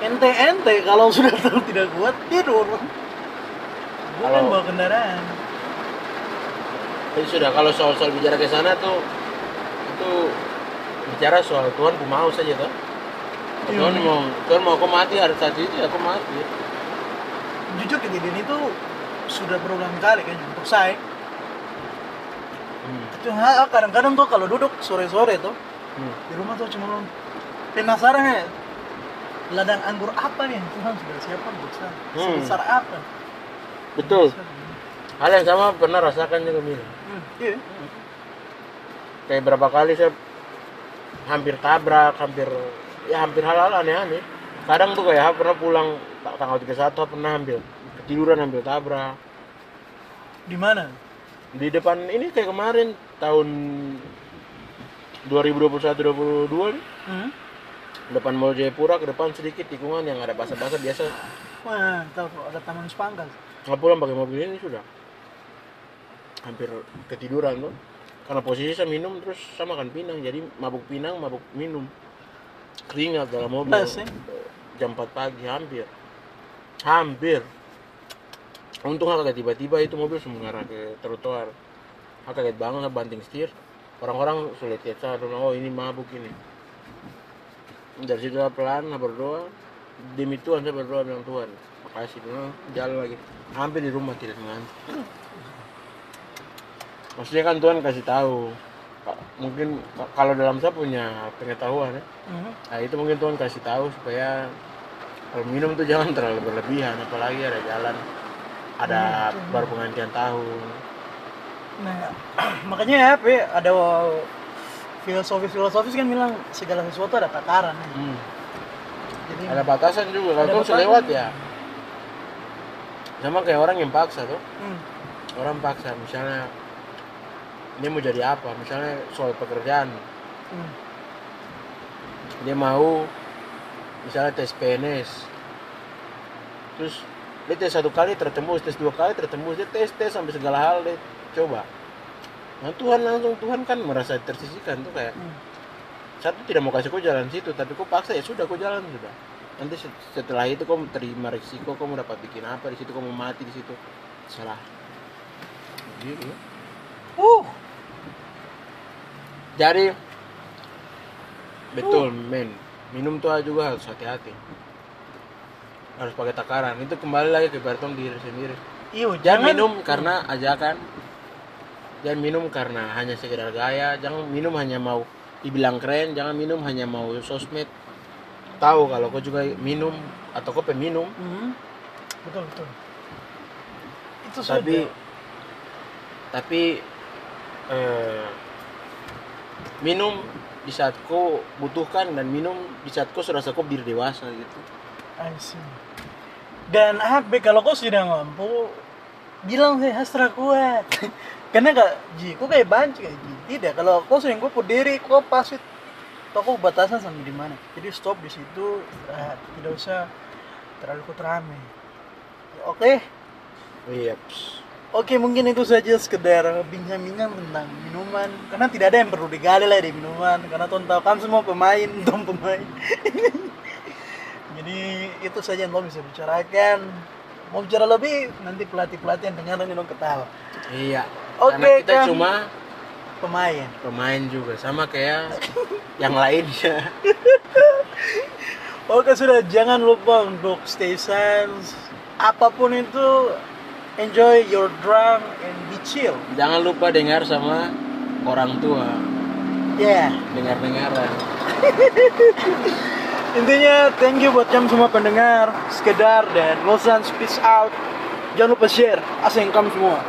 ente-ente 0.00 0.74
kalau 0.86 1.10
sudah 1.16 1.34
tahu 1.36 1.60
tidak 1.68 1.90
kuat 1.98 2.14
tidur. 2.32 2.64
Bukan 2.70 4.30
Kalau- 4.30 4.48
bawa 4.48 4.62
kendaraan. 4.64 5.22
Itu 7.18 7.36
sudah 7.36 7.50
kalau 7.50 7.74
soal-soal 7.74 8.14
bicara 8.14 8.38
ke 8.38 8.46
sana 8.46 8.78
tuh 8.78 9.02
itu 10.00 10.12
bicara 11.12 11.44
soal 11.44 11.68
Tuhan 11.76 11.92
ku 11.94 12.04
mau 12.08 12.32
saja 12.32 12.56
tuh. 12.56 12.72
Iya. 13.68 13.76
Tuhan 13.76 13.94
mau 14.00 14.24
Tuhan 14.48 14.60
mau 14.64 14.72
aku 14.74 14.88
mati 14.88 15.20
hari 15.20 15.36
saat 15.36 15.52
itu 15.54 15.68
ya 15.76 15.84
aku 15.84 16.00
mati. 16.00 16.40
jujur 17.78 18.02
kejadian 18.02 18.34
itu 18.34 18.56
sudah 19.30 19.54
berulang 19.62 19.94
kali 20.02 20.26
kan 20.26 20.34
untuk 20.34 20.66
saya 20.66 20.98
Hmm. 22.80 23.04
cuma 23.22 23.62
kadang-kadang 23.70 24.18
tuh 24.18 24.26
kalau 24.26 24.50
duduk 24.50 24.72
sore-sore 24.82 25.38
tuh 25.38 25.54
Hmm. 25.94 26.12
di 26.26 26.34
rumah 26.34 26.58
tuh 26.58 26.66
cuma 26.66 26.98
penasaran 27.70 28.24
ya 28.26 28.42
ladang 29.54 29.78
anggur 29.86 30.10
apa 30.10 30.50
nih 30.50 30.58
yang 30.58 30.66
Tuhan 30.74 30.92
sudah 30.98 31.18
siapkan 31.22 31.52
buat 31.62 31.72
saya 31.78 31.92
Hmm. 32.16 32.42
sebesar 32.42 32.58
apa 32.58 32.98
betul 33.94 34.34
hal 35.20 35.30
yang 35.30 35.46
sama 35.46 35.70
pernah 35.78 36.00
rasakan 36.02 36.42
juga 36.42 36.58
Mil 36.58 36.80
hmm. 36.80 37.22
iya 37.38 37.54
kayak 39.30 39.46
berapa 39.46 39.70
kali 39.70 39.94
saya 39.94 40.10
hampir 41.30 41.54
tabrak 41.62 42.18
hampir 42.18 42.50
ya 43.06 43.22
hampir 43.22 43.46
hal-hal 43.46 43.70
aneh-aneh. 43.78 44.18
Kadang 44.66 44.98
tuh 44.98 45.06
kayak 45.06 45.38
pernah 45.38 45.54
pulang 45.54 45.88
ta- 46.26 46.34
tanggal 46.34 46.58
31 46.58 46.98
pernah 47.14 47.30
ambil 47.38 47.58
ketiduran 48.02 48.42
ambil 48.42 48.60
tabrak. 48.66 49.14
Di 50.50 50.58
mana? 50.58 50.90
Di 51.54 51.70
depan 51.70 52.10
ini 52.10 52.34
kayak 52.34 52.50
kemarin 52.50 52.98
tahun 53.22 53.46
2021-22 55.30 56.50
nih 56.50 56.82
hmm. 57.06 57.28
depan 58.18 58.34
Mall 58.34 58.58
Jayapura 58.58 58.98
ke 58.98 59.06
depan 59.06 59.30
sedikit 59.30 59.70
tikungan 59.70 60.02
yang 60.02 60.18
ada 60.18 60.34
basah-basah 60.34 60.82
biasa. 60.82 61.06
Wah 61.62 62.02
tahu 62.18 62.26
kok 62.34 62.44
ada 62.50 62.60
taman 62.66 62.90
spanggal 62.90 63.30
nggak 63.60 63.76
pulang 63.76 64.00
pakai 64.00 64.16
mobil 64.16 64.40
ini 64.40 64.56
sudah. 64.56 64.80
Hampir 66.40 66.72
ketiduran 67.12 67.60
tuh 67.60 67.72
karena 68.30 68.46
posisi 68.46 68.70
saya 68.78 68.86
minum 68.86 69.18
terus 69.18 69.42
sama 69.58 69.74
makan 69.74 69.90
pinang. 69.90 70.22
Jadi 70.22 70.38
mabuk 70.62 70.86
pinang 70.86 71.18
mabuk 71.18 71.42
minum. 71.50 71.82
Keringat 72.86 73.26
dalam 73.34 73.50
mobil. 73.50 73.74
Ya? 73.74 74.06
jam 74.78 74.94
4 74.94 75.02
pagi 75.10 75.50
hampir. 75.50 75.82
Hampir. 76.86 77.42
Untung 78.86 79.10
agak 79.10 79.34
tiba-tiba 79.34 79.82
itu 79.82 79.98
mobil 79.98 80.22
semua 80.22 80.46
ngarah 80.46 80.62
ke 80.62 80.94
trotoar. 81.02 81.50
Aku 82.30 82.38
kaget 82.38 82.54
banget 82.54 82.86
saya 82.86 82.94
banting 82.94 83.22
setir. 83.26 83.50
Orang-orang 83.98 84.54
sulit 84.62 84.78
lihat 84.86 85.02
saya 85.02 85.18
oh 85.18 85.50
ini 85.50 85.66
mabuk 85.66 86.06
ini. 86.14 86.30
Dari 87.98 88.20
situ 88.22 88.38
saya 88.38 88.54
pelan 88.54 88.94
saya 88.94 89.02
berdoa. 89.02 89.50
Demi 90.14 90.38
Tuhan 90.38 90.62
saya 90.62 90.78
berdoa 90.78 91.02
bilang 91.02 91.26
Tuhan 91.26 91.50
makasih 91.82 92.22
jalan 92.78 92.96
lagi. 93.10 93.18
Hampir 93.58 93.82
di 93.82 93.90
rumah 93.90 94.14
tidak 94.22 94.38
mengantuk 94.38 95.02
maksudnya 97.20 97.44
kan 97.44 97.56
Tuhan 97.56 97.78
kasih 97.78 98.00
tahu 98.02 98.48
mungkin 99.36 99.68
ka- 99.94 100.10
kalau 100.14 100.32
dalam 100.32 100.56
saya 100.56 100.72
punya 100.72 101.04
pengetahuan 101.36 101.92
ya 101.92 102.02
Mhm. 102.26 102.50
nah 102.66 102.78
itu 102.78 102.94
mungkin 102.94 103.16
Tuhan 103.16 103.36
kasih 103.36 103.60
tahu 103.60 103.92
supaya 103.92 104.48
kalau 105.30 105.44
minum 105.46 105.72
tuh 105.72 105.84
jangan 105.84 106.10
terlalu 106.10 106.40
berlebihan 106.42 106.96
apalagi 106.98 107.40
ada 107.40 107.60
jalan 107.62 107.96
ada 108.78 109.00
baru 109.50 109.66
pengantian 109.66 110.08
tahun 110.10 110.64
Nah, 111.80 112.12
makanya 112.68 112.96
ya, 112.98 113.10
Pe, 113.16 113.40
ada 113.40 113.72
filosofis-filosofis 115.00 115.94
kan 115.94 116.04
bilang 116.04 116.36
segala 116.50 116.84
sesuatu 116.84 117.16
ada 117.16 117.24
takaran. 117.26 117.72
ya. 117.72 117.88
Hmm. 117.96 118.16
Jadi 119.26 119.42
ada 119.48 119.62
batasan 119.62 120.12
juga 120.12 120.36
kalau 120.36 120.60
batasan. 120.60 120.68
selewat 120.76 121.04
ya 121.06 121.26
sama 123.20 123.40
kayak 123.40 123.60
orang 123.60 123.76
yang 123.76 123.88
paksa 123.88 124.24
tuh 124.24 124.36
hmm, 124.36 124.78
orang 125.36 125.56
paksa 125.58 125.92
misalnya 125.94 126.48
dia 127.78 127.88
mau 127.88 128.02
jadi 128.02 128.34
apa? 128.34 128.50
Misalnya 128.58 128.98
soal 129.14 129.30
pekerjaan. 129.38 129.86
Hmm, 130.50 130.70
dia 132.44 132.56
mau 132.56 133.04
misalnya 134.08 134.32
tes 134.32 134.56
PNS 134.56 135.28
terus 136.80 137.04
dia 137.44 137.56
tes 137.56 137.72
satu 137.72 137.92
kali 137.92 138.16
tertembus 138.16 138.64
tes 138.64 138.76
dua 138.80 138.92
kali 138.94 139.12
tertembus 139.12 139.60
dia 139.60 139.68
tes 139.68 139.92
tes 139.92 140.08
sampai 140.08 140.32
segala 140.32 140.56
hal 140.56 140.76
dia 140.80 140.96
coba. 141.36 141.68
Nah 142.64 142.72
Tuhan 142.76 143.00
langsung 143.04 143.36
Tuhan 143.36 143.64
kan 143.68 143.76
merasa 143.84 144.16
tersisihkan 144.16 144.80
tuh 144.80 144.92
kayak 144.96 145.12
hmm. 145.12 145.34
satu 146.24 146.40
tidak 146.48 146.64
mau 146.64 146.72
kasih 146.72 146.88
kau 146.88 147.02
jalan 147.02 147.28
situ 147.28 147.52
tapi 147.52 147.76
kau 147.76 147.84
paksa 147.84 148.16
ya 148.16 148.24
sudah 148.24 148.48
kau 148.48 148.56
jalan 148.56 148.80
sudah. 148.80 149.12
Nanti 149.60 149.76
se- 149.76 150.00
setelah 150.16 150.48
itu 150.48 150.64
kau 150.64 150.80
terima 150.88 151.28
risiko 151.28 151.76
kau 151.76 151.84
mau 151.84 152.00
dapat 152.00 152.16
bikin 152.24 152.44
apa 152.48 152.72
di 152.72 152.76
situ 152.80 152.88
kau 152.96 153.04
mau 153.04 153.12
mati 153.12 153.44
di 153.44 153.52
situ. 153.52 153.74
Salah. 154.32 154.56
Gitu 156.00 156.49
Uh, 157.20 157.44
jadi 159.60 159.92
betul 161.76 162.08
men. 162.08 162.48
Minum 162.90 163.20
tuh 163.20 163.30
juga 163.44 163.70
harus 163.70 163.84
hati-hati. 163.84 164.32
Harus 166.00 166.16
pakai 166.16 166.32
takaran. 166.34 166.80
Itu 166.80 166.96
kembali 166.96 167.28
lagi 167.28 167.52
ke 167.52 167.60
bertong 167.60 167.94
diri 167.94 168.16
sendiri. 168.24 168.56
Iyo, 168.90 169.14
jangan. 169.20 169.52
Minum 169.52 169.72
karena 169.84 170.24
ajakan. 170.26 170.74
Jangan 172.02 172.18
minum 172.24 172.48
karena 172.48 172.96
hanya 172.96 173.14
sekedar 173.14 173.52
gaya. 173.52 174.00
Jangan 174.00 174.26
minum 174.32 174.56
hanya 174.56 174.80
mau 174.80 175.04
dibilang 175.44 175.78
keren. 175.78 176.16
Jangan 176.16 176.34
minum 176.34 176.58
hanya 176.66 176.88
mau 176.88 177.12
sosmed. 177.20 177.68
Tahu 178.58 178.90
kalau 178.90 179.06
kau 179.12 179.22
juga 179.22 179.44
minum 179.60 179.92
atau 180.34 180.50
kau 180.52 180.64
peminum 180.64 181.06
Mhm. 181.16 181.46
Betul 182.28 182.42
betul. 182.52 182.68
Itu 184.28 184.40
tapi 184.44 184.76
sudah. 184.84 184.92
tapi 186.34 186.62
eh, 187.70 188.26
minum 189.80 190.20
di 190.66 190.72
saat 190.74 190.92
kau 191.08 191.40
butuhkan 191.56 192.12
dan 192.12 192.28
minum 192.28 192.54
di 192.84 192.90
saat 192.92 193.08
kau 193.16 193.24
sudah 193.24 193.40
kau 193.40 193.64
diri 193.64 193.86
dewasa 193.86 194.28
gitu 194.28 194.60
I 195.20 195.36
see. 195.36 195.60
Dan 196.72 196.96
Abe 196.96 197.44
kalau 197.44 197.60
kau 197.60 197.76
sudah 197.76 198.08
mampu, 198.08 198.72
bilang 199.44 199.76
saya 199.82 200.00
hasra 200.00 200.32
kuat. 200.32 200.88
Karena 201.52 201.74
kak, 201.74 201.92
Ji, 202.16 202.38
kau 202.40 202.48
kayak 202.48 202.70
banci 202.70 203.04
kayak 203.04 203.18
Ji. 203.20 203.34
Tidak, 203.52 203.72
kalau 203.76 204.06
kau 204.08 204.16
sudah 204.16 204.38
kau 204.40 204.64
diri, 204.64 204.96
kau 205.02 205.20
pasit. 205.20 205.60
Atau 206.30 206.46
kau 206.46 206.54
batasan 206.56 207.02
sampai 207.02 207.26
di 207.26 207.34
mana. 207.34 207.58
Jadi 207.74 207.90
stop 207.90 208.16
di 208.22 208.30
situ, 208.30 208.80
istirahat. 208.80 209.38
Tidak 209.58 209.72
usah 209.74 210.06
terlalu 210.78 211.02
ikut 211.04 211.18
rame. 211.20 211.58
Ya, 212.54 212.62
Oke, 212.70 212.92
iya 213.90 214.14
ps. 214.14 214.62
Oke 214.92 215.14
mungkin 215.16 215.48
itu 215.48 215.62
saja 215.62 215.94
sekedar 215.96 216.44
bincang-bincang 216.66 217.30
tentang 217.30 217.66
minuman. 217.86 218.28
Karena 218.50 218.66
tidak 218.66 218.86
ada 218.90 218.98
yang 219.02 219.10
perlu 219.10 219.26
digali 219.26 219.66
lah 219.66 219.80
di 219.80 219.90
minuman. 219.90 220.38
Karena 220.46 220.66
tuan 220.66 220.84
tahu 220.86 221.00
kan 221.00 221.18
semua 221.18 221.42
pemain, 221.42 221.88
tuan 222.06 222.22
pemain. 222.24 222.62
Jadi 224.56 224.80
itu 225.22 225.38
saja 225.40 225.64
yang 225.64 225.72
Tom 225.72 225.86
bisa 225.86 226.02
bicarakan. 226.02 226.84
Mau 227.50 227.66
bicara 227.66 227.82
lebih 227.82 228.30
nanti 228.42 228.62
pelatih-pelatih 228.62 229.26
yang 229.26 229.36
dengar 229.42 229.54
nanti 229.58 229.74
dong 229.74 229.90
ketawa. 229.90 230.26
iya 230.70 231.02
Oke, 231.42 231.58
karena 231.58 231.68
kita 231.82 231.92
Kang. 231.98 232.08
cuma 232.14 232.32
Pemain. 233.18 233.66
pemain 233.82 234.22
juga 234.30 234.54
sama 234.56 234.88
kayak 234.88 235.34
yang 236.00 236.14
lainnya 236.16 236.88
Oke 238.88 239.12
sudah 239.12 239.42
jangan 239.44 239.76
lupa 239.78 240.24
untuk 240.24 240.62
stay 240.64 240.94
sense. 240.94 241.74
Apa 242.16 242.50
pun 242.50 242.70
itu 242.70 243.06
enjoy 244.00 244.48
your 244.48 244.72
drunk 244.80 245.20
and 245.44 245.56
be 245.68 245.76
chill. 245.84 246.16
jangan 246.34 246.64
lupa 246.64 246.88
dengar 246.88 247.20
sama 247.22 247.68
orang 248.24 248.56
tua 248.58 248.88
Ya. 249.80 250.12
dengar 250.34 250.56
dengaran 250.60 251.08
Intinya 253.30 253.94
thank 254.02 254.18
you 254.18 254.34
buat 254.34 254.50
jam 254.50 254.66
semua 254.66 254.90
pendengar 254.90 255.54
sekedar 255.70 256.26
dan 256.34 256.58
Losan 256.66 256.98
peace 257.14 257.38
out. 257.38 257.70
Jangan 258.34 258.58
lupa 258.58 258.66
share. 258.66 258.98
Asing 259.22 259.54
kamu 259.54 259.70
semua. 259.70 260.02